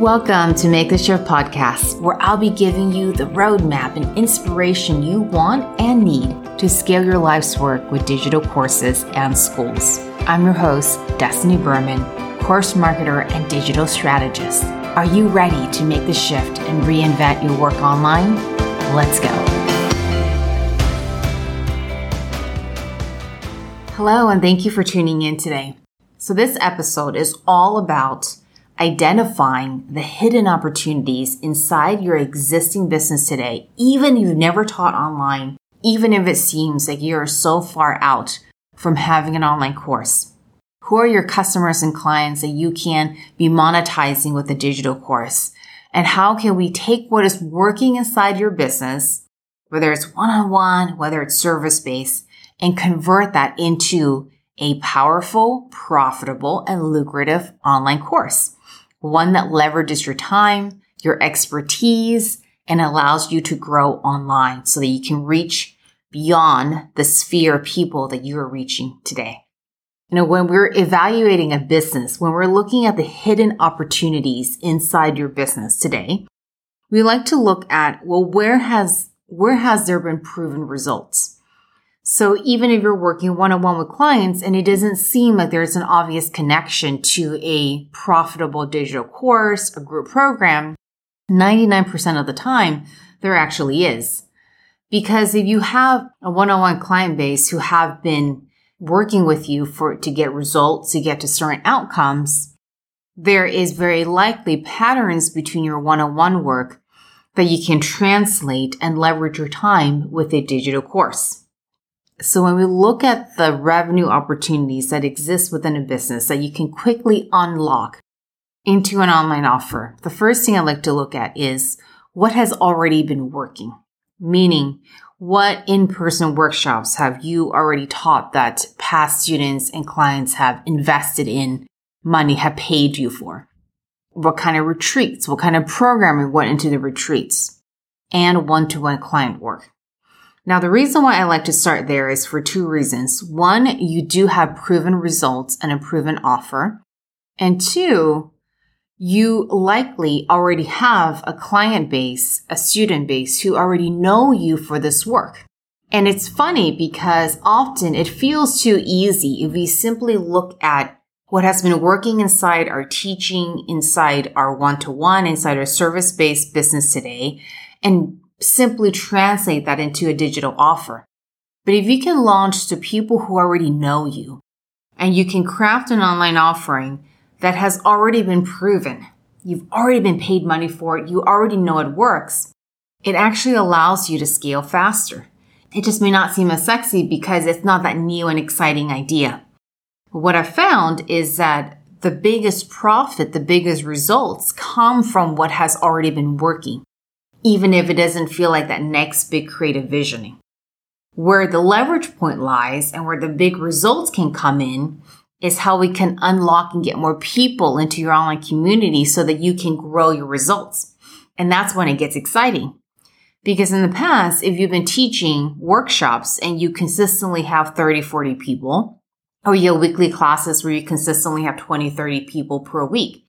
Welcome 0.00 0.54
to 0.56 0.68
Make 0.68 0.90
the 0.90 0.98
Shift 0.98 1.24
podcast, 1.24 2.02
where 2.02 2.20
I'll 2.20 2.36
be 2.36 2.50
giving 2.50 2.92
you 2.92 3.14
the 3.14 3.24
roadmap 3.24 3.96
and 3.96 4.18
inspiration 4.18 5.02
you 5.02 5.22
want 5.22 5.80
and 5.80 6.04
need 6.04 6.58
to 6.58 6.68
scale 6.68 7.02
your 7.02 7.16
life's 7.16 7.58
work 7.58 7.90
with 7.90 8.04
digital 8.04 8.42
courses 8.42 9.04
and 9.14 9.36
schools. 9.36 9.98
I'm 10.26 10.44
your 10.44 10.52
host, 10.52 11.00
Destiny 11.16 11.56
Berman, 11.56 12.04
course 12.40 12.74
marketer 12.74 13.24
and 13.30 13.48
digital 13.48 13.86
strategist. 13.86 14.64
Are 14.64 15.06
you 15.06 15.28
ready 15.28 15.72
to 15.78 15.82
make 15.82 16.04
the 16.04 16.12
shift 16.12 16.58
and 16.58 16.82
reinvent 16.82 17.42
your 17.42 17.58
work 17.58 17.76
online? 17.76 18.34
Let's 18.94 19.18
go. 19.18 19.28
Hello, 23.94 24.28
and 24.28 24.42
thank 24.42 24.66
you 24.66 24.70
for 24.70 24.82
tuning 24.82 25.22
in 25.22 25.38
today. 25.38 25.78
So, 26.18 26.34
this 26.34 26.58
episode 26.60 27.16
is 27.16 27.34
all 27.46 27.78
about 27.78 28.36
identifying 28.78 29.86
the 29.90 30.02
hidden 30.02 30.46
opportunities 30.46 31.40
inside 31.40 32.02
your 32.02 32.16
existing 32.16 32.88
business 32.88 33.28
today, 33.28 33.70
even 33.76 34.16
if 34.16 34.22
you've 34.22 34.36
never 34.36 34.64
taught 34.64 34.94
online, 34.94 35.56
even 35.82 36.12
if 36.12 36.26
it 36.26 36.36
seems 36.36 36.88
like 36.88 37.00
you're 37.00 37.26
so 37.26 37.60
far 37.60 37.98
out 38.02 38.38
from 38.74 38.96
having 38.96 39.34
an 39.36 39.44
online 39.44 39.74
course. 39.74 40.32
Who 40.84 40.96
are 40.96 41.06
your 41.06 41.24
customers 41.24 41.82
and 41.82 41.94
clients 41.94 42.42
that 42.42 42.48
you 42.48 42.70
can 42.70 43.16
be 43.36 43.48
monetizing 43.48 44.34
with 44.34 44.50
a 44.50 44.54
digital 44.54 44.94
course? 44.94 45.52
And 45.92 46.06
how 46.06 46.36
can 46.36 46.54
we 46.54 46.70
take 46.70 47.08
what 47.08 47.24
is 47.24 47.40
working 47.40 47.96
inside 47.96 48.38
your 48.38 48.50
business, 48.50 49.26
whether 49.68 49.92
it's 49.92 50.14
one 50.14 50.30
on 50.30 50.50
one, 50.50 50.98
whether 50.98 51.22
it's 51.22 51.36
service 51.36 51.80
based, 51.80 52.26
and 52.60 52.76
convert 52.76 53.32
that 53.32 53.58
into 53.58 54.30
a 54.58 54.78
powerful, 54.80 55.68
profitable, 55.70 56.64
and 56.68 56.82
lucrative 56.82 57.52
online 57.64 58.00
course? 58.00 58.55
One 59.00 59.32
that 59.32 59.50
leverages 59.50 60.06
your 60.06 60.14
time, 60.14 60.80
your 61.02 61.22
expertise, 61.22 62.42
and 62.66 62.80
allows 62.80 63.30
you 63.30 63.40
to 63.40 63.56
grow 63.56 63.94
online 63.98 64.66
so 64.66 64.80
that 64.80 64.86
you 64.86 65.00
can 65.00 65.24
reach 65.24 65.76
beyond 66.10 66.88
the 66.94 67.04
sphere 67.04 67.56
of 67.56 67.64
people 67.64 68.08
that 68.08 68.24
you 68.24 68.38
are 68.38 68.48
reaching 68.48 68.98
today. 69.04 69.44
You 70.08 70.16
know, 70.16 70.24
when 70.24 70.46
we're 70.46 70.72
evaluating 70.72 71.52
a 71.52 71.58
business, 71.58 72.20
when 72.20 72.32
we're 72.32 72.46
looking 72.46 72.86
at 72.86 72.96
the 72.96 73.02
hidden 73.02 73.56
opportunities 73.58 74.56
inside 74.62 75.18
your 75.18 75.28
business 75.28 75.78
today, 75.78 76.26
we 76.90 77.02
like 77.02 77.24
to 77.26 77.36
look 77.36 77.70
at, 77.70 78.06
well, 78.06 78.24
where 78.24 78.58
has, 78.58 79.10
where 79.26 79.56
has 79.56 79.86
there 79.86 79.98
been 79.98 80.20
proven 80.20 80.62
results? 80.62 81.35
So 82.08 82.40
even 82.44 82.70
if 82.70 82.84
you're 82.84 82.94
working 82.94 83.36
one 83.36 83.50
on 83.50 83.62
one 83.62 83.78
with 83.78 83.88
clients 83.88 84.40
and 84.40 84.54
it 84.54 84.64
doesn't 84.64 84.94
seem 84.94 85.36
like 85.36 85.50
there's 85.50 85.74
an 85.74 85.82
obvious 85.82 86.30
connection 86.30 87.02
to 87.02 87.36
a 87.42 87.86
profitable 87.86 88.64
digital 88.64 89.02
course, 89.02 89.76
a 89.76 89.80
group 89.80 90.06
program, 90.06 90.76
99% 91.28 92.20
of 92.20 92.26
the 92.26 92.32
time, 92.32 92.84
there 93.22 93.34
actually 93.34 93.84
is. 93.84 94.22
Because 94.88 95.34
if 95.34 95.46
you 95.46 95.58
have 95.58 96.06
a 96.22 96.30
one 96.30 96.48
on 96.48 96.60
one 96.60 96.78
client 96.78 97.16
base 97.16 97.48
who 97.48 97.58
have 97.58 98.04
been 98.04 98.46
working 98.78 99.26
with 99.26 99.48
you 99.48 99.66
for, 99.66 99.96
to 99.96 100.10
get 100.12 100.32
results, 100.32 100.92
to 100.92 101.00
get 101.00 101.18
to 101.22 101.26
certain 101.26 101.60
outcomes, 101.64 102.54
there 103.16 103.46
is 103.46 103.72
very 103.72 104.04
likely 104.04 104.58
patterns 104.58 105.28
between 105.28 105.64
your 105.64 105.80
one 105.80 105.98
on 105.98 106.14
one 106.14 106.44
work 106.44 106.80
that 107.34 107.46
you 107.46 107.66
can 107.66 107.80
translate 107.80 108.76
and 108.80 108.96
leverage 108.96 109.38
your 109.38 109.48
time 109.48 110.08
with 110.12 110.32
a 110.32 110.40
digital 110.40 110.82
course. 110.82 111.45
So 112.20 112.42
when 112.42 112.56
we 112.56 112.64
look 112.64 113.04
at 113.04 113.36
the 113.36 113.52
revenue 113.52 114.06
opportunities 114.06 114.88
that 114.88 115.04
exist 115.04 115.52
within 115.52 115.76
a 115.76 115.82
business 115.82 116.28
that 116.28 116.38
you 116.38 116.50
can 116.50 116.70
quickly 116.70 117.28
unlock 117.30 118.00
into 118.64 119.00
an 119.02 119.10
online 119.10 119.44
offer, 119.44 119.96
the 120.02 120.10
first 120.10 120.44
thing 120.44 120.56
I 120.56 120.60
like 120.60 120.82
to 120.84 120.94
look 120.94 121.14
at 121.14 121.36
is 121.36 121.76
what 122.12 122.32
has 122.32 122.54
already 122.54 123.02
been 123.02 123.30
working. 123.30 123.74
Meaning, 124.18 124.80
what 125.18 125.62
in-person 125.66 126.34
workshops 126.34 126.96
have 126.96 127.22
you 127.22 127.52
already 127.52 127.86
taught 127.86 128.32
that 128.32 128.66
past 128.78 129.22
students 129.22 129.68
and 129.70 129.86
clients 129.86 130.34
have 130.34 130.62
invested 130.64 131.28
in 131.28 131.66
money, 132.02 132.34
have 132.36 132.56
paid 132.56 132.96
you 132.96 133.10
for? 133.10 133.46
What 134.10 134.38
kind 134.38 134.56
of 134.56 134.64
retreats? 134.64 135.28
What 135.28 135.38
kind 135.38 135.54
of 135.54 135.66
programming 135.66 136.32
went 136.32 136.50
into 136.50 136.70
the 136.70 136.78
retreats? 136.78 137.60
And 138.10 138.48
one-to-one 138.48 139.00
client 139.00 139.40
work. 139.40 139.70
Now, 140.48 140.60
the 140.60 140.70
reason 140.70 141.02
why 141.02 141.18
I 141.18 141.24
like 141.24 141.44
to 141.44 141.52
start 141.52 141.88
there 141.88 142.08
is 142.08 142.24
for 142.24 142.40
two 142.40 142.68
reasons. 142.68 143.22
One, 143.22 143.66
you 143.80 144.00
do 144.00 144.28
have 144.28 144.54
proven 144.54 144.94
results 144.94 145.58
and 145.60 145.72
a 145.72 145.78
proven 145.78 146.18
offer. 146.22 146.82
And 147.36 147.60
two, 147.60 148.30
you 148.96 149.48
likely 149.50 150.24
already 150.30 150.62
have 150.62 151.24
a 151.26 151.32
client 151.32 151.90
base, 151.90 152.42
a 152.48 152.56
student 152.56 153.08
base 153.08 153.42
who 153.42 153.56
already 153.56 153.90
know 153.90 154.30
you 154.30 154.56
for 154.56 154.78
this 154.78 155.04
work. 155.04 155.44
And 155.90 156.06
it's 156.06 156.28
funny 156.28 156.74
because 156.74 157.38
often 157.42 157.96
it 157.96 158.08
feels 158.08 158.62
too 158.62 158.82
easy 158.84 159.42
if 159.42 159.52
we 159.52 159.66
simply 159.66 160.16
look 160.16 160.56
at 160.62 161.00
what 161.28 161.42
has 161.42 161.60
been 161.60 161.80
working 161.80 162.20
inside 162.20 162.68
our 162.68 162.84
teaching, 162.84 163.64
inside 163.68 164.32
our 164.36 164.54
one 164.54 164.78
to 164.78 164.92
one, 164.92 165.26
inside 165.26 165.58
our 165.58 165.66
service 165.66 166.12
based 166.12 166.54
business 166.54 166.92
today, 166.92 167.42
and 167.82 168.20
simply 168.40 168.90
translate 168.90 169.64
that 169.64 169.80
into 169.80 170.08
a 170.08 170.14
digital 170.14 170.54
offer. 170.58 171.04
But 171.64 171.74
if 171.74 171.86
you 171.86 172.00
can 172.00 172.22
launch 172.22 172.66
to 172.68 172.76
people 172.76 173.20
who 173.20 173.36
already 173.36 173.70
know 173.70 174.06
you 174.06 174.40
and 174.96 175.14
you 175.14 175.24
can 175.24 175.44
craft 175.44 175.90
an 175.90 176.00
online 176.00 176.36
offering 176.36 177.04
that 177.40 177.54
has 177.54 177.80
already 177.84 178.22
been 178.22 178.44
proven, 178.44 179.06
you've 179.42 179.70
already 179.72 180.00
been 180.00 180.20
paid 180.20 180.44
money 180.44 180.68
for 180.68 180.98
it, 180.98 181.08
you 181.08 181.22
already 181.22 181.56
know 181.56 181.78
it 181.78 181.92
works, 181.92 182.52
it 183.02 183.14
actually 183.14 183.54
allows 183.54 184.08
you 184.08 184.18
to 184.18 184.26
scale 184.26 184.62
faster. 184.62 185.28
It 185.74 185.84
just 185.84 186.00
may 186.00 186.10
not 186.10 186.32
seem 186.32 186.50
as 186.50 186.64
sexy 186.64 187.06
because 187.06 187.46
it's 187.46 187.64
not 187.64 187.82
that 187.82 187.96
new 187.96 188.28
and 188.28 188.38
exciting 188.38 188.90
idea. 188.90 189.42
But 190.12 190.20
what 190.20 190.36
I 190.36 190.42
found 190.42 191.08
is 191.10 191.36
that 191.36 191.80
the 192.00 192.10
biggest 192.10 192.70
profit, 192.70 193.32
the 193.32 193.40
biggest 193.40 193.82
results 193.82 194.52
come 194.52 195.02
from 195.02 195.34
what 195.34 195.50
has 195.50 195.76
already 195.76 196.10
been 196.10 196.36
working 196.36 196.84
even 197.46 197.72
if 197.72 197.88
it 197.88 197.94
doesn't 197.94 198.26
feel 198.26 198.50
like 198.50 198.66
that 198.66 198.82
next 198.82 199.30
big 199.30 199.48
creative 199.48 199.88
visioning. 199.88 200.36
Where 201.12 201.46
the 201.46 201.60
leverage 201.60 202.16
point 202.16 202.40
lies 202.40 202.92
and 202.92 203.06
where 203.06 203.20
the 203.20 203.28
big 203.28 203.56
results 203.56 204.10
can 204.10 204.32
come 204.32 204.60
in 204.60 205.00
is 205.40 205.58
how 205.58 205.78
we 205.78 205.92
can 205.92 206.18
unlock 206.20 206.74
and 206.74 206.82
get 206.82 206.98
more 206.98 207.16
people 207.16 207.78
into 207.78 208.00
your 208.00 208.12
online 208.12 208.42
community 208.42 209.04
so 209.04 209.22
that 209.22 209.38
you 209.38 209.54
can 209.54 209.76
grow 209.76 210.10
your 210.10 210.26
results. 210.26 210.96
And 211.38 211.50
that's 211.50 211.72
when 211.72 211.86
it 211.86 211.98
gets 211.98 212.16
exciting. 212.16 212.80
Because 213.44 213.72
in 213.72 213.82
the 213.82 213.96
past, 213.96 214.42
if 214.42 214.58
you've 214.58 214.72
been 214.72 214.84
teaching 214.84 215.54
workshops 215.56 216.40
and 216.40 216.60
you 216.60 216.72
consistently 216.72 217.42
have 217.42 217.76
30, 217.76 218.02
40 218.02 218.34
people, 218.34 219.00
or 219.44 219.54
you 219.54 219.72
have 219.72 219.80
weekly 219.80 220.10
classes 220.10 220.64
where 220.64 220.72
you 220.72 220.82
consistently 220.82 221.44
have 221.44 221.56
20, 221.56 221.90
30 221.90 222.22
people 222.22 222.58
per 222.58 222.84
week. 222.84 223.24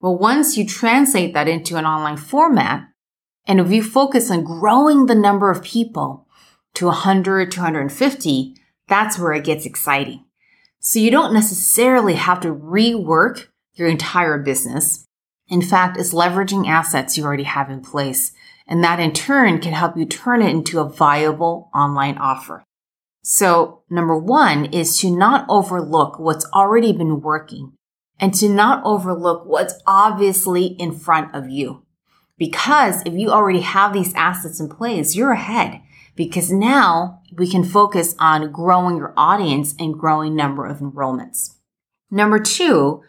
Well, 0.00 0.16
once 0.16 0.56
you 0.56 0.64
translate 0.64 1.34
that 1.34 1.48
into 1.48 1.74
an 1.76 1.84
online 1.84 2.16
format, 2.16 2.86
and 3.46 3.60
if 3.60 3.70
you 3.70 3.82
focus 3.82 4.30
on 4.30 4.44
growing 4.44 5.06
the 5.06 5.14
number 5.14 5.50
of 5.50 5.62
people 5.62 6.26
to 6.74 6.86
100, 6.86 7.50
250, 7.50 8.54
that's 8.88 9.18
where 9.18 9.32
it 9.32 9.44
gets 9.44 9.66
exciting. 9.66 10.24
So 10.80 10.98
you 10.98 11.10
don't 11.10 11.34
necessarily 11.34 12.14
have 12.14 12.40
to 12.40 12.54
rework 12.54 13.46
your 13.74 13.88
entire 13.88 14.38
business. 14.38 15.06
In 15.48 15.62
fact, 15.62 15.96
it's 15.96 16.14
leveraging 16.14 16.66
assets 16.66 17.16
you 17.16 17.24
already 17.24 17.44
have 17.44 17.70
in 17.70 17.80
place. 17.80 18.32
And 18.66 18.82
that 18.82 18.98
in 18.98 19.12
turn 19.12 19.60
can 19.60 19.72
help 19.72 19.96
you 19.96 20.04
turn 20.04 20.42
it 20.42 20.50
into 20.50 20.80
a 20.80 20.88
viable 20.88 21.70
online 21.74 22.18
offer. 22.18 22.64
So 23.22 23.82
number 23.88 24.16
one 24.16 24.66
is 24.66 25.00
to 25.00 25.10
not 25.10 25.46
overlook 25.48 26.18
what's 26.18 26.46
already 26.52 26.92
been 26.92 27.20
working 27.20 27.72
and 28.18 28.34
to 28.34 28.48
not 28.48 28.82
overlook 28.84 29.44
what's 29.46 29.74
obviously 29.86 30.66
in 30.66 30.92
front 30.92 31.34
of 31.34 31.48
you. 31.48 31.85
Because 32.38 33.02
if 33.06 33.14
you 33.14 33.30
already 33.30 33.60
have 33.60 33.92
these 33.92 34.14
assets 34.14 34.60
in 34.60 34.68
place, 34.68 35.14
you're 35.14 35.32
ahead 35.32 35.80
because 36.14 36.50
now 36.50 37.22
we 37.32 37.48
can 37.48 37.64
focus 37.64 38.14
on 38.18 38.52
growing 38.52 38.96
your 38.96 39.14
audience 39.16 39.74
and 39.78 39.98
growing 39.98 40.34
number 40.34 40.66
of 40.66 40.78
enrollments. 40.78 41.56
Number 42.10 42.38
two, 42.38 43.02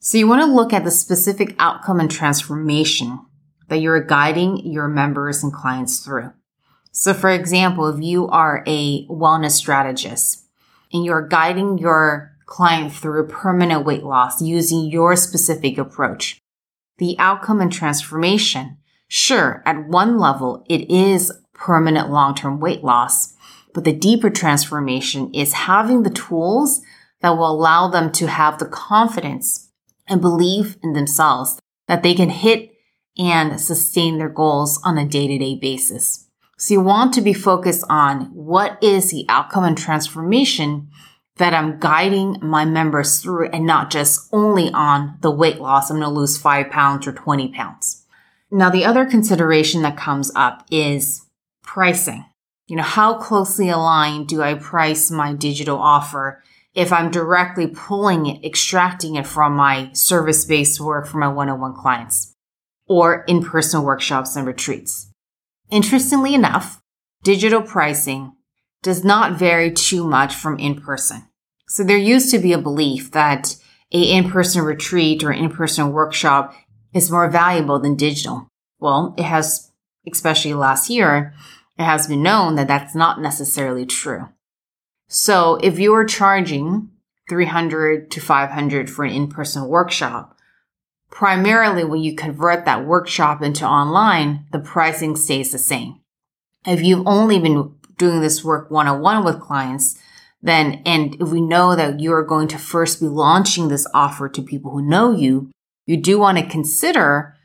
so 0.00 0.18
you 0.18 0.28
want 0.28 0.42
to 0.42 0.46
look 0.46 0.72
at 0.72 0.84
the 0.84 0.90
specific 0.90 1.54
outcome 1.58 2.00
and 2.00 2.10
transformation 2.10 3.20
that 3.68 3.78
you're 3.78 4.00
guiding 4.00 4.58
your 4.58 4.88
members 4.88 5.42
and 5.42 5.52
clients 5.52 6.00
through. 6.00 6.32
So 6.92 7.12
for 7.14 7.30
example, 7.30 7.86
if 7.88 8.02
you 8.02 8.28
are 8.28 8.64
a 8.66 9.06
wellness 9.06 9.52
strategist 9.52 10.44
and 10.92 11.04
you're 11.04 11.26
guiding 11.26 11.78
your 11.78 12.32
client 12.46 12.92
through 12.92 13.28
permanent 13.28 13.84
weight 13.84 14.04
loss 14.04 14.40
using 14.40 14.86
your 14.90 15.16
specific 15.16 15.76
approach, 15.76 16.40
the 16.98 17.16
outcome 17.18 17.60
and 17.60 17.72
transformation. 17.72 18.76
Sure, 19.08 19.62
at 19.64 19.88
one 19.88 20.18
level, 20.18 20.64
it 20.68 20.90
is 20.90 21.32
permanent 21.54 22.10
long-term 22.10 22.60
weight 22.60 22.84
loss, 22.84 23.34
but 23.72 23.84
the 23.84 23.92
deeper 23.92 24.30
transformation 24.30 25.32
is 25.32 25.52
having 25.52 26.02
the 26.02 26.10
tools 26.10 26.82
that 27.20 27.30
will 27.30 27.50
allow 27.50 27.88
them 27.88 28.12
to 28.12 28.26
have 28.26 28.58
the 28.58 28.66
confidence 28.66 29.70
and 30.06 30.20
belief 30.20 30.76
in 30.82 30.92
themselves 30.92 31.58
that 31.86 32.02
they 32.02 32.14
can 32.14 32.30
hit 32.30 32.72
and 33.16 33.60
sustain 33.60 34.18
their 34.18 34.28
goals 34.28 34.80
on 34.84 34.96
a 34.96 35.04
day 35.04 35.26
to 35.26 35.38
day 35.38 35.56
basis. 35.56 36.28
So 36.56 36.74
you 36.74 36.80
want 36.80 37.12
to 37.14 37.20
be 37.20 37.32
focused 37.32 37.84
on 37.88 38.26
what 38.34 38.82
is 38.82 39.10
the 39.10 39.24
outcome 39.28 39.64
and 39.64 39.78
transformation 39.78 40.88
that 41.38 41.54
I'm 41.54 41.78
guiding 41.78 42.36
my 42.42 42.64
members 42.64 43.20
through 43.20 43.48
and 43.48 43.64
not 43.64 43.90
just 43.90 44.28
only 44.32 44.70
on 44.72 45.16
the 45.20 45.30
weight 45.30 45.60
loss. 45.60 45.90
I'm 45.90 45.98
going 45.98 46.08
to 46.08 46.14
lose 46.14 46.36
five 46.36 46.70
pounds 46.70 47.06
or 47.06 47.12
20 47.12 47.52
pounds. 47.52 48.04
Now, 48.50 48.70
the 48.70 48.84
other 48.84 49.06
consideration 49.06 49.82
that 49.82 49.96
comes 49.96 50.32
up 50.34 50.66
is 50.70 51.26
pricing. 51.62 52.24
You 52.66 52.76
know, 52.76 52.82
how 52.82 53.18
closely 53.18 53.68
aligned 53.68 54.28
do 54.28 54.42
I 54.42 54.54
price 54.54 55.10
my 55.10 55.32
digital 55.32 55.78
offer 55.78 56.42
if 56.74 56.92
I'm 56.92 57.10
directly 57.10 57.66
pulling 57.66 58.26
it, 58.26 58.44
extracting 58.44 59.16
it 59.16 59.26
from 59.26 59.54
my 59.54 59.90
service 59.92 60.44
based 60.44 60.80
work 60.80 61.06
for 61.06 61.18
my 61.18 61.28
one 61.28 61.48
on 61.48 61.60
one 61.60 61.74
clients 61.74 62.34
or 62.86 63.24
in 63.24 63.42
person 63.42 63.82
workshops 63.82 64.34
and 64.36 64.46
retreats? 64.46 65.10
Interestingly 65.70 66.34
enough, 66.34 66.80
digital 67.22 67.62
pricing 67.62 68.32
does 68.82 69.04
not 69.04 69.38
vary 69.38 69.70
too 69.70 70.04
much 70.04 70.34
from 70.34 70.58
in 70.58 70.80
person. 70.80 71.27
So 71.68 71.84
there 71.84 71.98
used 71.98 72.30
to 72.30 72.38
be 72.38 72.52
a 72.52 72.58
belief 72.58 73.10
that 73.12 73.56
a 73.92 74.02
in-person 74.02 74.62
retreat 74.62 75.22
or 75.22 75.32
in-person 75.32 75.92
workshop 75.92 76.54
is 76.92 77.10
more 77.10 77.30
valuable 77.30 77.78
than 77.78 77.94
digital. 77.94 78.48
Well, 78.80 79.14
it 79.18 79.24
has, 79.24 79.70
especially 80.10 80.54
last 80.54 80.88
year, 80.88 81.34
it 81.78 81.84
has 81.84 82.06
been 82.06 82.22
known 82.22 82.56
that 82.56 82.68
that's 82.68 82.94
not 82.94 83.20
necessarily 83.20 83.84
true. 83.86 84.28
So 85.08 85.56
if 85.62 85.78
you 85.78 85.94
are 85.94 86.04
charging 86.04 86.90
300 87.28 88.10
to 88.10 88.20
500 88.20 88.90
for 88.90 89.04
an 89.04 89.12
in-person 89.12 89.66
workshop, 89.68 90.36
primarily 91.10 91.84
when 91.84 92.00
you 92.00 92.14
convert 92.14 92.64
that 92.64 92.86
workshop 92.86 93.42
into 93.42 93.66
online, 93.66 94.46
the 94.52 94.58
pricing 94.58 95.16
stays 95.16 95.52
the 95.52 95.58
same. 95.58 96.00
If 96.66 96.82
you've 96.82 97.06
only 97.06 97.38
been 97.38 97.74
doing 97.98 98.20
this 98.20 98.42
work 98.42 98.70
one-on-one 98.70 99.24
with 99.24 99.40
clients, 99.40 99.98
then, 100.40 100.82
and 100.86 101.16
if 101.20 101.28
we 101.28 101.40
know 101.40 101.74
that 101.74 102.00
you 102.00 102.12
are 102.12 102.22
going 102.22 102.48
to 102.48 102.58
first 102.58 103.00
be 103.00 103.06
launching 103.06 103.68
this 103.68 103.86
offer 103.92 104.28
to 104.28 104.42
people 104.42 104.70
who 104.70 104.82
know 104.82 105.12
you, 105.12 105.50
you 105.86 105.96
do 105.96 106.18
want 106.18 106.38
to 106.38 106.46
consider 106.46 107.36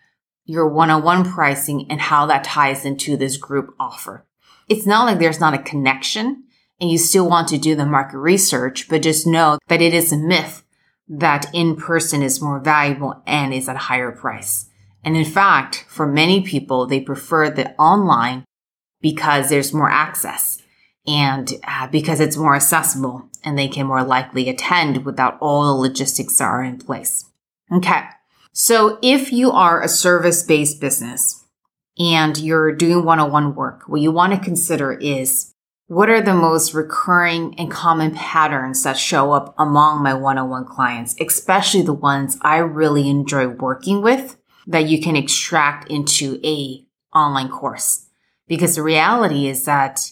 your 0.46 0.68
one-on-one 0.68 1.24
pricing 1.32 1.88
and 1.90 2.02
how 2.02 2.26
that 2.26 2.44
ties 2.44 2.86
into 2.86 3.18
this 3.18 3.38
group 3.38 3.74
offer. 3.80 4.26
It's 4.68 4.86
not 4.86 5.06
like 5.06 5.20
there's 5.20 5.40
not 5.40 5.54
a 5.54 5.60
connection 5.60 6.44
and 6.80 6.92
you 6.92 6.98
still 6.98 7.30
want 7.30 7.48
to 7.50 7.58
do 7.58 7.76
the 7.76 7.86
market 7.86 8.18
research, 8.18 8.90
but 8.90 9.02
just 9.02 9.26
know 9.26 9.58
that 9.68 9.82
it 9.82 9.94
is 9.94 10.12
a 10.12 10.18
myth 10.18 10.64
that 11.08 11.46
in 11.54 11.76
person 11.76 12.22
is 12.22 12.42
more 12.42 12.60
valuable 12.60 13.22
and 13.26 13.54
is 13.54 13.70
at 13.70 13.76
a 13.76 13.80
higher 13.80 14.12
price. 14.12 14.70
And 15.04 15.18
in 15.18 15.26
fact, 15.26 15.86
for 15.88 16.08
many 16.08 16.42
people, 16.42 16.86
they 16.86 17.00
prefer 17.00 17.50
the 17.50 17.72
online 17.76 18.46
because 19.02 19.50
there's 19.50 19.74
more 19.74 19.90
access 19.90 20.63
and 21.06 21.54
uh, 21.68 21.88
because 21.88 22.20
it's 22.20 22.38
more 22.38 22.56
accessible 22.56 23.30
and 23.44 23.58
they 23.58 23.68
can 23.68 23.88
more 23.88 24.04
likely 24.04 24.50
attend 24.50 25.06
without 25.06 25.38
all 25.42 25.66
the 25.66 25.82
logistics 25.82 26.38
that 26.38 26.46
are 26.46 26.64
in 26.64 26.78
place. 26.78 27.26
Okay. 27.72 28.04
So 28.54 29.00
if 29.02 29.34
you 29.34 29.52
are 29.52 29.82
a 29.82 29.88
service 29.88 30.44
based 30.44 30.80
business 30.80 31.44
and 31.98 32.38
you're 32.38 32.72
doing 32.72 33.04
one 33.04 33.20
on 33.20 33.32
one 33.32 33.56
work, 33.56 33.84
what 33.88 34.02
you 34.02 34.12
want 34.12 34.34
to 34.34 34.40
consider 34.40 34.94
is 34.94 35.54
what 35.88 36.10
are 36.10 36.22
the 36.22 36.34
most 36.34 36.74
recurring 36.74 37.56
and 37.60 37.70
common 37.70 38.16
patterns 38.16 38.84
that 38.84 38.98
show 38.98 39.34
up 39.34 39.54
among 39.58 40.02
my 40.02 40.14
one 40.14 40.38
on 40.38 40.50
one 40.50 40.66
clients, 40.66 41.16
especially 41.20 41.82
the 41.82 41.94
ones 41.94 42.38
I 42.42 42.58
really 42.58 43.10
enjoy 43.10 43.48
working 43.48 44.02
with 44.02 44.38
that 44.66 44.88
you 44.88 45.02
can 45.02 45.16
extract 45.16 45.92
into 45.92 46.40
a 46.44 46.86
online 47.14 47.50
course? 47.50 48.08
Because 48.48 48.76
the 48.76 48.84
reality 48.84 49.48
is 49.48 49.66
that 49.66 50.12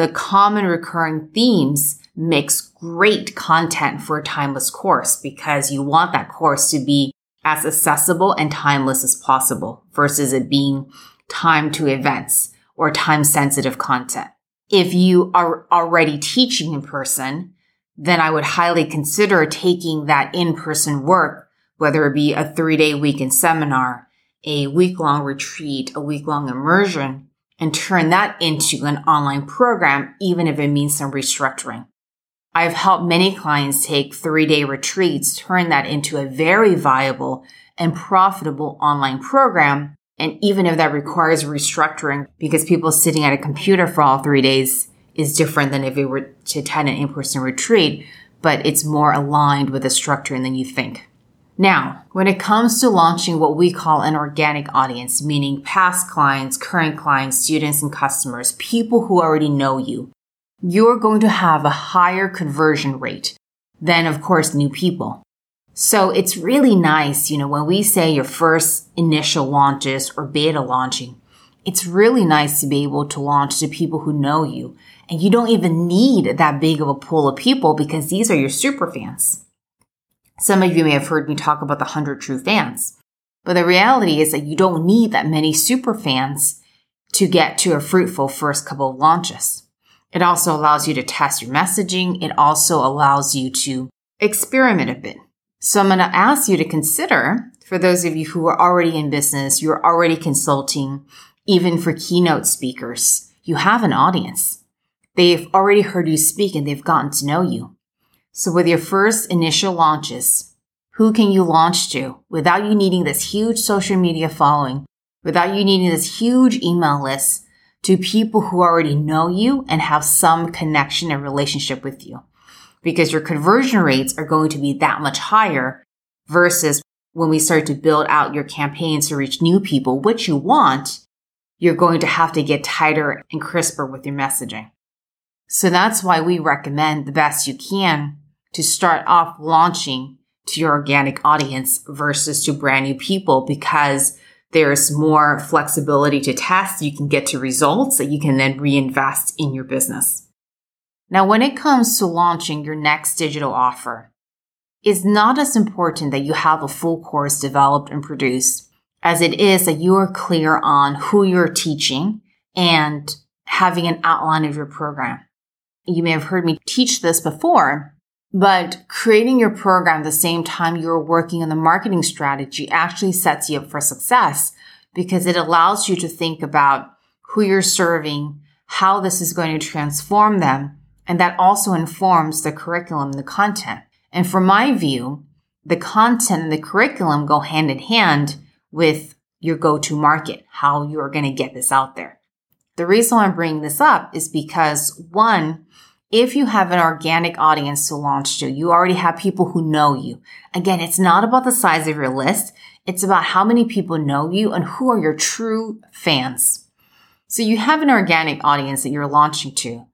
the 0.00 0.08
common 0.08 0.64
recurring 0.64 1.28
themes 1.34 2.00
makes 2.16 2.60
great 2.60 3.34
content 3.34 4.00
for 4.00 4.18
a 4.18 4.22
timeless 4.22 4.70
course 4.70 5.16
because 5.16 5.70
you 5.70 5.82
want 5.82 6.12
that 6.12 6.30
course 6.30 6.70
to 6.70 6.78
be 6.78 7.12
as 7.44 7.66
accessible 7.66 8.32
and 8.32 8.50
timeless 8.50 9.04
as 9.04 9.16
possible 9.16 9.84
versus 9.92 10.32
it 10.32 10.48
being 10.48 10.90
time 11.28 11.70
to 11.70 11.86
events 11.86 12.52
or 12.76 12.90
time 12.90 13.24
sensitive 13.24 13.78
content. 13.78 14.28
If 14.70 14.94
you 14.94 15.30
are 15.34 15.66
already 15.70 16.18
teaching 16.18 16.72
in 16.72 16.82
person, 16.82 17.54
then 17.96 18.20
I 18.20 18.30
would 18.30 18.44
highly 18.44 18.84
consider 18.84 19.44
taking 19.46 20.06
that 20.06 20.34
in 20.34 20.54
person 20.54 21.02
work, 21.02 21.48
whether 21.76 22.06
it 22.06 22.14
be 22.14 22.32
a 22.32 22.52
three 22.54 22.76
day 22.76 22.94
weekend 22.94 23.34
seminar, 23.34 24.08
a 24.44 24.66
week 24.66 24.98
long 24.98 25.22
retreat, 25.22 25.92
a 25.94 26.00
week 26.00 26.26
long 26.26 26.48
immersion, 26.48 27.29
and 27.60 27.74
turn 27.74 28.08
that 28.08 28.40
into 28.40 28.84
an 28.86 28.96
online 29.06 29.46
program, 29.46 30.14
even 30.20 30.46
if 30.46 30.58
it 30.58 30.68
means 30.68 30.96
some 30.96 31.12
restructuring. 31.12 31.86
I've 32.54 32.72
helped 32.72 33.04
many 33.04 33.34
clients 33.34 33.86
take 33.86 34.14
three 34.14 34.46
day 34.46 34.64
retreats, 34.64 35.36
turn 35.36 35.68
that 35.68 35.86
into 35.86 36.16
a 36.16 36.26
very 36.26 36.74
viable 36.74 37.44
and 37.78 37.94
profitable 37.94 38.76
online 38.80 39.20
program. 39.20 39.94
And 40.18 40.36
even 40.42 40.66
if 40.66 40.76
that 40.76 40.92
requires 40.92 41.44
restructuring 41.44 42.26
because 42.38 42.64
people 42.64 42.90
sitting 42.90 43.24
at 43.24 43.32
a 43.32 43.38
computer 43.38 43.86
for 43.86 44.02
all 44.02 44.18
three 44.18 44.42
days 44.42 44.88
is 45.14 45.36
different 45.36 45.70
than 45.70 45.84
if 45.84 45.96
it 45.96 46.06
were 46.06 46.32
to 46.46 46.58
attend 46.58 46.88
an 46.88 46.96
in-person 46.96 47.40
retreat, 47.40 48.06
but 48.42 48.64
it's 48.66 48.84
more 48.84 49.12
aligned 49.12 49.70
with 49.70 49.82
the 49.82 49.90
structure 49.90 50.38
than 50.38 50.54
you 50.54 50.64
think. 50.64 51.09
Now, 51.60 52.06
when 52.12 52.26
it 52.26 52.40
comes 52.40 52.80
to 52.80 52.88
launching 52.88 53.38
what 53.38 53.54
we 53.54 53.70
call 53.70 54.00
an 54.00 54.16
organic 54.16 54.74
audience, 54.74 55.22
meaning 55.22 55.60
past 55.60 56.08
clients, 56.08 56.56
current 56.56 56.96
clients, 56.96 57.36
students, 57.36 57.82
and 57.82 57.92
customers, 57.92 58.52
people 58.52 59.04
who 59.04 59.20
already 59.20 59.50
know 59.50 59.76
you, 59.76 60.10
you're 60.62 60.98
going 60.98 61.20
to 61.20 61.28
have 61.28 61.66
a 61.66 61.92
higher 61.92 62.30
conversion 62.30 62.98
rate 62.98 63.36
than, 63.78 64.06
of 64.06 64.22
course, 64.22 64.54
new 64.54 64.70
people. 64.70 65.22
So 65.74 66.08
it's 66.08 66.38
really 66.38 66.74
nice, 66.74 67.30
you 67.30 67.36
know, 67.36 67.48
when 67.48 67.66
we 67.66 67.82
say 67.82 68.10
your 68.10 68.24
first 68.24 68.88
initial 68.96 69.44
launches 69.44 70.12
or 70.16 70.24
beta 70.24 70.62
launching, 70.62 71.20
it's 71.66 71.84
really 71.84 72.24
nice 72.24 72.62
to 72.62 72.68
be 72.68 72.84
able 72.84 73.04
to 73.04 73.20
launch 73.20 73.58
to 73.58 73.68
people 73.68 73.98
who 73.98 74.14
know 74.14 74.44
you. 74.44 74.78
And 75.10 75.20
you 75.20 75.28
don't 75.28 75.48
even 75.48 75.86
need 75.86 76.38
that 76.38 76.58
big 76.58 76.80
of 76.80 76.88
a 76.88 76.94
pool 76.94 77.28
of 77.28 77.36
people 77.36 77.74
because 77.74 78.08
these 78.08 78.30
are 78.30 78.34
your 78.34 78.48
super 78.48 78.90
fans. 78.90 79.44
Some 80.40 80.62
of 80.62 80.74
you 80.76 80.84
may 80.84 80.92
have 80.92 81.08
heard 81.08 81.28
me 81.28 81.34
talk 81.34 81.62
about 81.62 81.78
the 81.78 81.84
100 81.84 82.20
true 82.20 82.38
fans. 82.38 82.96
But 83.44 83.54
the 83.54 83.64
reality 83.64 84.20
is 84.20 84.32
that 84.32 84.44
you 84.44 84.56
don't 84.56 84.84
need 84.84 85.12
that 85.12 85.28
many 85.28 85.52
super 85.52 85.94
fans 85.94 86.60
to 87.12 87.26
get 87.26 87.58
to 87.58 87.72
a 87.72 87.80
fruitful 87.80 88.28
first 88.28 88.66
couple 88.66 88.90
of 88.90 88.96
launches. 88.96 89.64
It 90.12 90.22
also 90.22 90.54
allows 90.54 90.88
you 90.88 90.94
to 90.94 91.02
test 91.02 91.42
your 91.42 91.52
messaging. 91.52 92.22
It 92.22 92.36
also 92.38 92.78
allows 92.78 93.34
you 93.34 93.50
to 93.50 93.90
experiment 94.18 94.90
a 94.90 94.94
bit. 94.94 95.16
So 95.60 95.80
I'm 95.80 95.86
going 95.86 95.98
to 95.98 96.04
ask 96.04 96.48
you 96.48 96.56
to 96.56 96.64
consider 96.64 97.50
for 97.64 97.78
those 97.78 98.04
of 98.04 98.16
you 98.16 98.26
who 98.26 98.46
are 98.46 98.60
already 98.60 98.96
in 98.96 99.10
business, 99.10 99.62
you're 99.62 99.84
already 99.84 100.16
consulting, 100.16 101.04
even 101.46 101.78
for 101.78 101.92
keynote 101.92 102.46
speakers, 102.46 103.30
you 103.44 103.56
have 103.56 103.84
an 103.84 103.92
audience. 103.92 104.64
They've 105.16 105.46
already 105.54 105.82
heard 105.82 106.08
you 106.08 106.16
speak 106.16 106.54
and 106.54 106.66
they've 106.66 106.82
gotten 106.82 107.10
to 107.12 107.26
know 107.26 107.42
you. 107.42 107.76
So 108.32 108.52
with 108.52 108.68
your 108.68 108.78
first 108.78 109.30
initial 109.30 109.72
launches, 109.72 110.54
who 110.94 111.12
can 111.12 111.32
you 111.32 111.42
launch 111.42 111.90
to 111.90 112.20
without 112.28 112.64
you 112.64 112.74
needing 112.74 113.04
this 113.04 113.32
huge 113.32 113.58
social 113.58 113.96
media 113.96 114.28
following, 114.28 114.86
without 115.24 115.56
you 115.56 115.64
needing 115.64 115.90
this 115.90 116.20
huge 116.20 116.62
email 116.62 117.02
list 117.02 117.44
to 117.82 117.96
people 117.96 118.42
who 118.42 118.60
already 118.60 118.94
know 118.94 119.28
you 119.28 119.64
and 119.68 119.80
have 119.80 120.04
some 120.04 120.52
connection 120.52 121.10
and 121.10 121.22
relationship 121.22 121.82
with 121.82 122.06
you? 122.06 122.22
Because 122.82 123.12
your 123.12 123.20
conversion 123.20 123.80
rates 123.80 124.16
are 124.16 124.26
going 124.26 124.48
to 124.50 124.58
be 124.58 124.74
that 124.74 125.00
much 125.00 125.18
higher 125.18 125.82
versus 126.28 126.82
when 127.12 127.28
we 127.28 127.40
start 127.40 127.66
to 127.66 127.74
build 127.74 128.06
out 128.08 128.34
your 128.34 128.44
campaigns 128.44 129.08
to 129.08 129.16
reach 129.16 129.42
new 129.42 129.58
people, 129.58 129.98
which 129.98 130.28
you 130.28 130.36
want, 130.36 131.00
you're 131.58 131.74
going 131.74 131.98
to 132.00 132.06
have 132.06 132.32
to 132.32 132.42
get 132.42 132.62
tighter 132.62 133.24
and 133.32 133.40
crisper 133.40 133.84
with 133.84 134.06
your 134.06 134.14
messaging. 134.14 134.70
So 135.48 135.68
that's 135.68 136.04
why 136.04 136.20
we 136.20 136.38
recommend 136.38 137.06
the 137.06 137.12
best 137.12 137.48
you 137.48 137.56
can 137.56 138.18
to 138.52 138.62
start 138.62 139.04
off 139.06 139.36
launching 139.38 140.18
to 140.46 140.60
your 140.60 140.70
organic 140.70 141.24
audience 141.24 141.80
versus 141.86 142.44
to 142.44 142.52
brand 142.52 142.86
new 142.86 142.94
people 142.94 143.46
because 143.46 144.18
there's 144.52 144.90
more 144.90 145.38
flexibility 145.38 146.20
to 146.20 146.34
test. 146.34 146.82
You 146.82 146.96
can 146.96 147.08
get 147.08 147.26
to 147.26 147.38
results 147.38 147.98
that 147.98 148.10
you 148.10 148.20
can 148.20 148.36
then 148.36 148.58
reinvest 148.58 149.34
in 149.38 149.54
your 149.54 149.64
business. 149.64 150.26
Now, 151.08 151.26
when 151.26 151.42
it 151.42 151.56
comes 151.56 151.98
to 151.98 152.06
launching 152.06 152.64
your 152.64 152.74
next 152.74 153.16
digital 153.16 153.52
offer, 153.52 154.12
it's 154.82 155.04
not 155.04 155.38
as 155.38 155.56
important 155.56 156.10
that 156.10 156.24
you 156.24 156.32
have 156.32 156.62
a 156.62 156.68
full 156.68 157.02
course 157.02 157.38
developed 157.38 157.90
and 157.90 158.02
produced 158.02 158.68
as 159.02 159.20
it 159.20 159.40
is 159.40 159.66
that 159.66 159.80
you 159.80 159.94
are 159.94 160.10
clear 160.10 160.58
on 160.58 160.94
who 160.94 161.22
you're 161.22 161.48
teaching 161.48 162.20
and 162.54 163.16
having 163.44 163.86
an 163.86 164.00
outline 164.04 164.44
of 164.44 164.56
your 164.56 164.66
program. 164.66 165.20
You 165.86 166.02
may 166.02 166.10
have 166.10 166.24
heard 166.24 166.44
me 166.44 166.58
teach 166.66 167.02
this 167.02 167.20
before, 167.20 167.94
But 168.32 168.84
creating 168.88 169.40
your 169.40 169.50
program 169.50 170.04
the 170.04 170.12
same 170.12 170.44
time 170.44 170.76
you're 170.76 171.02
working 171.02 171.42
on 171.42 171.48
the 171.48 171.56
marketing 171.56 172.02
strategy 172.02 172.68
actually 172.70 173.12
sets 173.12 173.50
you 173.50 173.58
up 173.58 173.70
for 173.70 173.80
success 173.80 174.52
because 174.94 175.26
it 175.26 175.36
allows 175.36 175.88
you 175.88 175.96
to 175.96 176.08
think 176.08 176.42
about 176.42 176.92
who 177.30 177.42
you're 177.42 177.62
serving, 177.62 178.40
how 178.66 179.00
this 179.00 179.20
is 179.20 179.32
going 179.32 179.58
to 179.58 179.66
transform 179.66 180.38
them, 180.38 180.78
and 181.06 181.18
that 181.18 181.38
also 181.38 181.72
informs 181.72 182.42
the 182.42 182.52
curriculum, 182.52 183.12
the 183.12 183.22
content. 183.22 183.80
And 184.12 184.28
from 184.28 184.46
my 184.46 184.74
view, 184.74 185.24
the 185.64 185.76
content 185.76 186.44
and 186.44 186.52
the 186.52 186.58
curriculum 186.58 187.26
go 187.26 187.40
hand 187.40 187.70
in 187.70 187.80
hand 187.80 188.36
with 188.70 189.16
your 189.40 189.56
go-to 189.56 189.96
market, 189.96 190.44
how 190.50 190.86
you're 190.86 191.10
going 191.10 191.24
to 191.24 191.32
get 191.32 191.54
this 191.54 191.72
out 191.72 191.96
there. 191.96 192.20
The 192.76 192.86
reason 192.86 193.18
I'm 193.18 193.34
bringing 193.34 193.62
this 193.62 193.80
up 193.80 194.14
is 194.14 194.28
because 194.28 195.02
one, 195.10 195.66
if 196.10 196.34
you 196.34 196.46
have 196.46 196.72
an 196.72 196.80
organic 196.80 197.38
audience 197.38 197.86
to 197.88 197.94
launch 197.94 198.38
to, 198.40 198.50
you 198.50 198.72
already 198.72 198.94
have 198.94 199.16
people 199.16 199.50
who 199.50 199.70
know 199.70 199.94
you. 199.94 200.20
Again, 200.54 200.80
it's 200.80 200.98
not 200.98 201.22
about 201.22 201.44
the 201.44 201.52
size 201.52 201.86
of 201.86 201.96
your 201.96 202.08
list. 202.08 202.52
It's 202.84 203.04
about 203.04 203.24
how 203.24 203.44
many 203.44 203.64
people 203.64 203.96
know 203.98 204.30
you 204.30 204.52
and 204.52 204.64
who 204.64 204.90
are 204.90 204.98
your 204.98 205.14
true 205.14 205.80
fans. 205.92 206.68
So 207.28 207.44
you 207.44 207.58
have 207.58 207.80
an 207.80 207.90
organic 207.90 208.42
audience 208.42 208.82
that 208.82 208.90
you're 208.90 209.06
launching 209.06 209.54
to. 209.56 209.86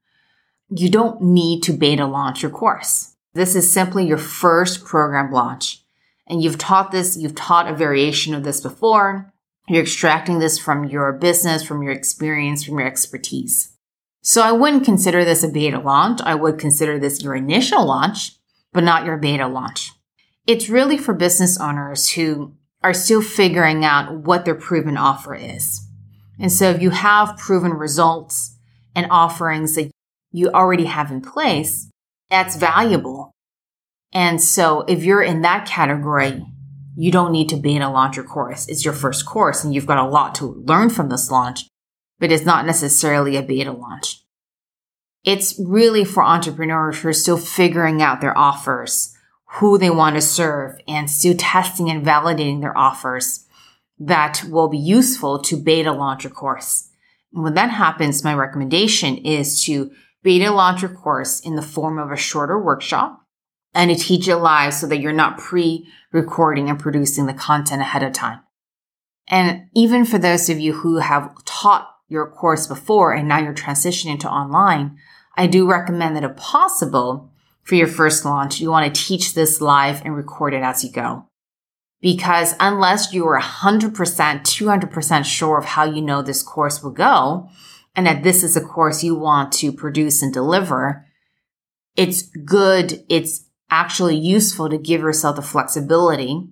You 0.69 0.89
don't 0.89 1.21
need 1.21 1.61
to 1.63 1.73
beta 1.73 2.07
launch 2.07 2.41
your 2.41 2.51
course. 2.51 3.15
This 3.35 3.55
is 3.55 3.71
simply 3.71 4.07
your 4.07 4.17
first 4.17 4.83
program 4.83 5.31
launch. 5.31 5.83
And 6.25 6.41
you've 6.41 6.57
taught 6.57 6.91
this, 6.91 7.15
you've 7.15 7.35
taught 7.35 7.69
a 7.69 7.75
variation 7.75 8.33
of 8.33 8.43
this 8.43 8.59
before. 8.59 9.31
You're 9.69 9.83
extracting 9.83 10.39
this 10.39 10.57
from 10.57 10.85
your 10.85 11.13
business, 11.13 11.63
from 11.63 11.83
your 11.83 11.91
experience, 11.91 12.63
from 12.63 12.79
your 12.79 12.87
expertise. 12.87 13.76
So 14.27 14.41
I 14.41 14.51
wouldn't 14.51 14.83
consider 14.83 15.23
this 15.23 15.41
a 15.41 15.47
beta 15.47 15.79
launch. 15.79 16.19
I 16.21 16.35
would 16.35 16.59
consider 16.59 16.99
this 16.99 17.23
your 17.23 17.33
initial 17.33 17.85
launch, 17.85 18.33
but 18.73 18.83
not 18.83 19.05
your 19.05 19.15
beta 19.15 19.47
launch. 19.47 19.93
It's 20.45 20.67
really 20.67 20.97
for 20.97 21.13
business 21.13 21.57
owners 21.57 22.09
who 22.09 22.53
are 22.83 22.93
still 22.93 23.21
figuring 23.21 23.85
out 23.85 24.13
what 24.13 24.43
their 24.43 24.53
proven 24.53 24.97
offer 24.97 25.33
is. 25.33 25.79
And 26.37 26.51
so 26.51 26.69
if 26.71 26.81
you 26.81 26.89
have 26.89 27.37
proven 27.37 27.71
results 27.71 28.57
and 28.93 29.07
offerings 29.09 29.75
that 29.75 29.91
you 30.33 30.49
already 30.49 30.87
have 30.87 31.09
in 31.09 31.21
place, 31.21 31.89
that's 32.29 32.57
valuable. 32.57 33.31
And 34.11 34.41
so 34.41 34.81
if 34.89 35.05
you're 35.05 35.23
in 35.23 35.41
that 35.43 35.65
category, 35.65 36.45
you 36.97 37.13
don't 37.13 37.31
need 37.31 37.47
to 37.47 37.55
beta 37.55 37.87
launch 37.87 38.17
your 38.17 38.25
course. 38.25 38.67
It's 38.67 38.83
your 38.83 38.93
first 38.93 39.25
course 39.25 39.63
and 39.63 39.73
you've 39.73 39.87
got 39.87 40.05
a 40.05 40.09
lot 40.09 40.35
to 40.35 40.47
learn 40.47 40.89
from 40.89 41.07
this 41.07 41.31
launch 41.31 41.69
but 42.19 42.31
it's 42.31 42.45
not 42.45 42.65
necessarily 42.65 43.35
a 43.35 43.43
beta 43.43 43.71
launch. 43.71 44.23
It's 45.23 45.59
really 45.59 46.05
for 46.05 46.23
entrepreneurs 46.23 46.99
who 46.99 47.09
are 47.09 47.13
still 47.13 47.37
figuring 47.37 48.01
out 48.01 48.21
their 48.21 48.37
offers, 48.37 49.15
who 49.59 49.77
they 49.77 49.89
want 49.89 50.15
to 50.15 50.21
serve, 50.21 50.79
and 50.87 51.09
still 51.09 51.35
testing 51.37 51.89
and 51.89 52.05
validating 52.05 52.61
their 52.61 52.77
offers 52.77 53.45
that 53.99 54.43
will 54.49 54.67
be 54.67 54.77
useful 54.77 55.41
to 55.41 55.57
beta 55.57 55.91
launch 55.91 56.23
your 56.23 56.31
course. 56.31 56.89
And 57.33 57.43
when 57.43 57.55
that 57.55 57.71
happens, 57.71 58.23
my 58.23 58.33
recommendation 58.33 59.17
is 59.17 59.63
to 59.63 59.91
beta 60.23 60.51
launch 60.51 60.81
your 60.81 60.91
course 60.91 61.39
in 61.39 61.55
the 61.55 61.61
form 61.61 61.97
of 61.97 62.11
a 62.11 62.17
shorter 62.17 62.61
workshop 62.61 63.23
and 63.73 63.91
to 63.91 63.97
teach 63.97 64.27
it 64.27 64.37
live 64.37 64.73
so 64.73 64.87
that 64.87 64.99
you're 64.99 65.11
not 65.11 65.37
pre-recording 65.37 66.69
and 66.69 66.79
producing 66.79 67.25
the 67.25 67.33
content 67.33 67.81
ahead 67.81 68.03
of 68.03 68.13
time. 68.13 68.39
And 69.27 69.67
even 69.75 70.05
for 70.05 70.17
those 70.17 70.49
of 70.49 70.59
you 70.59 70.73
who 70.73 70.97
have 70.97 71.43
taught 71.43 71.89
your 72.07 72.29
course 72.29 72.67
before 72.67 73.13
and 73.13 73.27
now 73.27 73.39
you're 73.39 73.53
transitioning 73.53 74.19
to 74.19 74.29
online, 74.29 74.97
I 75.35 75.47
do 75.47 75.69
recommend 75.69 76.15
that 76.15 76.23
if 76.23 76.35
possible, 76.35 77.31
for 77.63 77.75
your 77.75 77.87
first 77.87 78.23
launch, 78.23 78.61
you 78.61 78.71
want 78.71 78.93
to 78.93 79.01
teach 79.01 79.33
this 79.33 79.59
live 79.59 80.01
and 80.05 80.15
record 80.15 80.53
it 80.53 80.63
as 80.63 80.83
you 80.83 80.91
go. 80.91 81.27
Because 81.99 82.55
unless 82.59 83.13
you 83.13 83.27
are 83.27 83.39
100%, 83.39 83.91
200% 83.91 85.25
sure 85.25 85.57
of 85.57 85.65
how 85.65 85.83
you 85.83 86.01
know 86.01 86.21
this 86.21 86.41
course 86.43 86.81
will 86.81 86.91
go, 86.91 87.49
and 87.95 88.05
that 88.05 88.23
this 88.23 88.43
is 88.43 88.55
a 88.55 88.61
course 88.61 89.03
you 89.03 89.15
want 89.15 89.51
to 89.53 89.73
produce 89.73 90.21
and 90.21 90.33
deliver, 90.33 91.05
it's 91.95 92.23
good, 92.45 93.03
it's 93.09 93.49
actually 93.69 94.15
useful 94.15 94.69
to 94.69 94.77
give 94.77 95.01
yourself 95.01 95.35
the 95.35 95.41
flexibility 95.41 96.47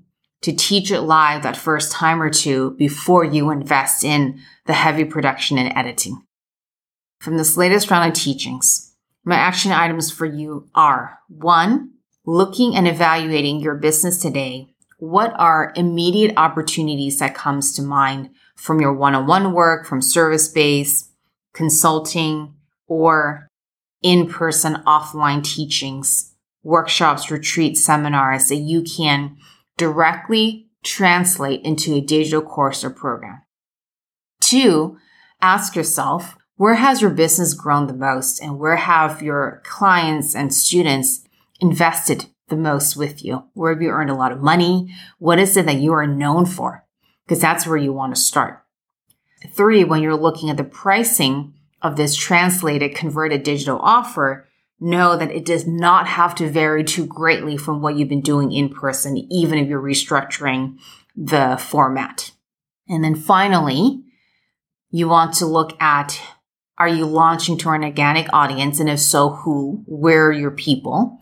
to 0.46 0.54
teach 0.54 0.92
it 0.92 1.02
live 1.02 1.42
that 1.42 1.58
first 1.58 1.92
time 1.92 2.22
or 2.22 2.30
two 2.30 2.76
before 2.78 3.24
you 3.24 3.50
invest 3.50 4.04
in 4.04 4.40
the 4.68 4.74
heavy 4.74 5.04
production 5.04 5.58
and 5.58 5.76
editing. 5.76 6.22
From 7.20 7.38
this 7.38 7.58
latest 7.58 7.90
round 7.90 8.12
of 8.12 8.16
teachings, 8.16 8.94
my 9.24 9.38
action 9.38 9.72
items 9.72 10.12
for 10.12 10.28
you 10.28 10.70
are 10.76 11.18
one, 11.30 11.94
looking 12.28 12.76
and 12.76 12.88
evaluating 12.88 13.60
your 13.60 13.74
business 13.74 14.22
today. 14.22 14.68
What 15.00 15.34
are 15.36 15.74
immediate 15.76 16.36
opportunities 16.38 17.18
that 17.18 17.34
comes 17.34 17.74
to 17.74 17.82
mind 17.82 18.30
from 18.56 18.80
your 18.80 18.94
one-on-one 18.94 19.52
work, 19.52 19.88
from 19.88 20.00
service 20.00 20.48
based, 20.48 21.10
consulting, 21.56 22.54
or 22.86 23.48
in-person 24.04 24.76
offline 24.86 25.44
teachings, 25.44 26.36
workshops, 26.62 27.32
retreats, 27.32 27.84
seminars 27.84 28.50
that 28.50 28.58
you 28.58 28.84
can 28.84 29.38
directly 29.78 30.70
translate 30.84 31.62
into 31.64 31.94
a 31.94 32.02
digital 32.02 32.42
course 32.42 32.84
or 32.84 32.90
program. 32.90 33.42
Two, 34.40 34.98
ask 35.42 35.76
yourself, 35.76 36.38
where 36.58 36.76
has 36.76 37.02
your 37.02 37.12
business 37.12 37.54
grown 37.54 37.88
the 37.88 37.94
most 37.94 38.42
and 38.42 38.60
where 38.60 38.78
have 38.78 39.22
your 39.22 39.62
clients 39.66 40.36
and 40.36 40.54
students 40.54 41.26
invested 41.60 42.28
the 42.48 42.56
most 42.56 42.96
with 42.96 43.26
you? 43.26 43.44
Where 43.54 43.74
have 43.74 43.82
you 43.82 43.90
earned 43.90 44.10
a 44.10 44.16
lot 44.16 44.32
of 44.32 44.42
money? 44.42 44.94
What 45.18 45.40
is 45.40 45.58
it 45.58 45.66
that 45.66 45.82
you 45.82 45.94
are 45.94 46.08
known 46.08 46.46
for? 46.46 46.86
Because 47.26 47.42
that's 47.42 47.68
where 47.68 47.78
you 47.78 47.92
want 47.92 48.16
to 48.16 48.22
start. 48.22 48.64
Three, 49.50 49.84
when 49.84 50.02
you're 50.02 50.16
looking 50.16 50.50
at 50.50 50.58
the 50.58 50.64
pricing 50.64 51.54
of 51.82 51.98
this 51.98 52.16
translated 52.16 52.96
converted 52.96 53.44
digital 53.44 53.80
offer, 53.80 54.45
know 54.80 55.18
that 55.18 55.32
it 55.32 55.46
does 55.46 55.66
not 55.66 56.08
have 56.08 56.36
to 56.36 56.50
vary 56.50 56.84
too 56.84 57.06
greatly 57.06 57.58
from 57.58 57.82
what 57.82 57.96
you've 57.96 58.10
been 58.10 58.22
doing 58.22 58.52
in 58.52 58.70
person, 58.70 59.18
even 59.32 59.58
if 59.58 59.68
you're 59.68 59.82
restructuring 59.82 60.78
the 61.16 61.58
format. 61.58 62.32
And 62.88 63.04
then 63.04 63.16
finally, 63.16 64.04
you 64.90 65.08
want 65.08 65.34
to 65.36 65.46
look 65.46 65.80
at 65.82 66.20
are 66.78 66.90
you 66.90 67.06
launching 67.06 67.58
to 67.60 67.70
an 67.70 67.84
organic 67.84 68.28
audience? 68.34 68.82
And 68.82 68.90
if 68.90 69.00
so, 69.00 69.30
who? 69.30 69.84
Where 69.86 70.28
are 70.28 70.34
your 70.34 70.52
people? 70.52 71.20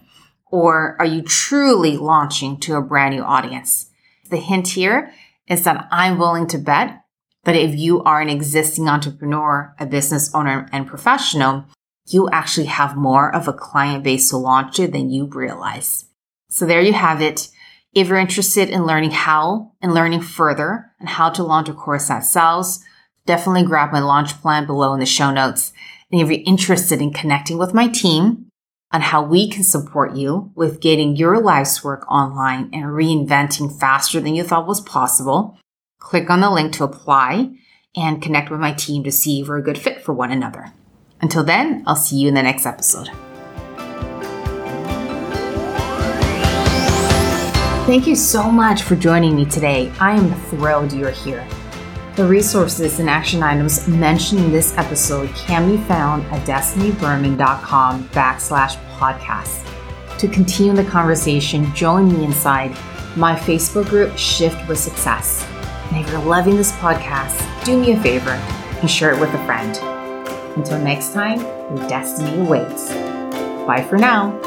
Or 0.51 0.95
are 0.99 1.05
you 1.05 1.21
truly 1.21 1.95
launching 1.95 2.59
to 2.61 2.75
a 2.75 2.81
brand 2.81 3.15
new 3.15 3.21
audience? 3.21 3.89
The 4.29 4.37
hint 4.37 4.69
here 4.69 5.11
is 5.47 5.63
that 5.63 5.87
I'm 5.91 6.17
willing 6.17 6.47
to 6.47 6.57
bet 6.57 7.03
that 7.43 7.55
if 7.55 7.75
you 7.75 8.01
are 8.03 8.21
an 8.21 8.29
existing 8.29 8.87
entrepreneur, 8.87 9.75
a 9.79 9.85
business 9.85 10.33
owner, 10.33 10.67
and 10.71 10.87
professional, 10.87 11.65
you 12.05 12.29
actually 12.29 12.67
have 12.67 12.95
more 12.95 13.33
of 13.33 13.47
a 13.47 13.53
client 13.53 14.03
base 14.03 14.29
to 14.29 14.37
launch 14.37 14.75
to 14.75 14.87
than 14.87 15.09
you 15.09 15.25
realize. 15.25 16.05
So 16.49 16.65
there 16.65 16.81
you 16.81 16.93
have 16.93 17.21
it. 17.21 17.49
If 17.93 18.07
you're 18.07 18.17
interested 18.17 18.69
in 18.69 18.85
learning 18.85 19.11
how 19.11 19.73
and 19.81 19.93
learning 19.93 20.21
further 20.21 20.91
and 20.99 21.07
how 21.07 21.29
to 21.29 21.43
launch 21.43 21.69
a 21.69 21.73
course 21.73 22.07
that 22.07 22.25
sells, 22.25 22.83
definitely 23.25 23.63
grab 23.63 23.91
my 23.91 23.99
launch 23.99 24.41
plan 24.41 24.65
below 24.65 24.93
in 24.93 24.99
the 24.99 25.05
show 25.05 25.31
notes. 25.31 25.73
And 26.11 26.19
if 26.19 26.29
you're 26.29 26.43
interested 26.45 27.01
in 27.01 27.13
connecting 27.13 27.57
with 27.57 27.73
my 27.73 27.87
team 27.87 28.47
on 28.91 29.01
how 29.01 29.23
we 29.23 29.49
can 29.49 29.63
support 29.63 30.15
you 30.15 30.51
with 30.55 30.79
getting 30.79 31.15
your 31.15 31.41
life's 31.41 31.83
work 31.83 32.09
online 32.11 32.69
and 32.73 32.85
reinventing 32.85 33.79
faster 33.79 34.19
than 34.19 34.35
you 34.35 34.43
thought 34.43 34.67
was 34.67 34.81
possible, 34.81 35.57
click 35.99 36.29
on 36.29 36.41
the 36.41 36.51
link 36.51 36.73
to 36.73 36.83
apply 36.83 37.51
and 37.95 38.21
connect 38.21 38.51
with 38.51 38.59
my 38.59 38.73
team 38.73 39.03
to 39.03 39.11
see 39.11 39.41
if 39.41 39.47
we're 39.47 39.57
a 39.57 39.63
good 39.63 39.77
fit 39.77 40.01
for 40.01 40.13
one 40.13 40.31
another. 40.31 40.73
Until 41.23 41.45
then, 41.45 41.83
I'll 41.87 41.95
see 41.95 42.17
you 42.17 42.27
in 42.27 42.33
the 42.33 42.43
next 42.43 42.65
episode. 42.65 43.07
Thank 47.87 48.07
you 48.07 48.15
so 48.17 48.51
much 48.51 48.81
for 48.81 48.97
joining 48.97 49.33
me 49.33 49.45
today. 49.45 49.89
I 50.01 50.17
am 50.17 50.33
thrilled 50.49 50.91
you're 50.91 51.11
here. 51.11 51.47
The 52.17 52.25
resources 52.25 52.99
and 52.99 53.09
action 53.09 53.41
items 53.41 53.87
mentioned 53.87 54.41
in 54.41 54.51
this 54.51 54.77
episode 54.77 55.29
can 55.29 55.71
be 55.71 55.81
found 55.83 56.25
at 56.25 56.45
destinyberman.com 56.45 58.03
backslash 58.09 58.75
podcast. 58.97 59.65
To 60.19 60.27
continue 60.27 60.73
the 60.73 60.83
conversation, 60.83 61.73
join 61.73 62.11
me 62.11 62.25
inside 62.25 62.71
my 63.15 63.33
Facebook 63.33 63.87
group, 63.87 64.17
Shift 64.17 64.67
with 64.67 64.77
Success. 64.77 65.47
And 65.89 66.05
if 66.05 66.11
you're 66.11 66.21
loving 66.21 66.57
this 66.57 66.73
podcast, 66.73 67.63
do 67.63 67.79
me 67.79 67.93
a 67.93 68.01
favor 68.01 68.31
and 68.81 68.91
share 68.91 69.13
it 69.13 69.21
with 69.21 69.33
a 69.33 69.45
friend. 69.45 69.92
Until 70.55 70.79
next 70.79 71.13
time, 71.13 71.39
your 71.39 71.87
destiny 71.87 72.39
awaits. 72.41 72.89
Bye 73.65 73.85
for 73.89 73.97
now. 73.97 74.39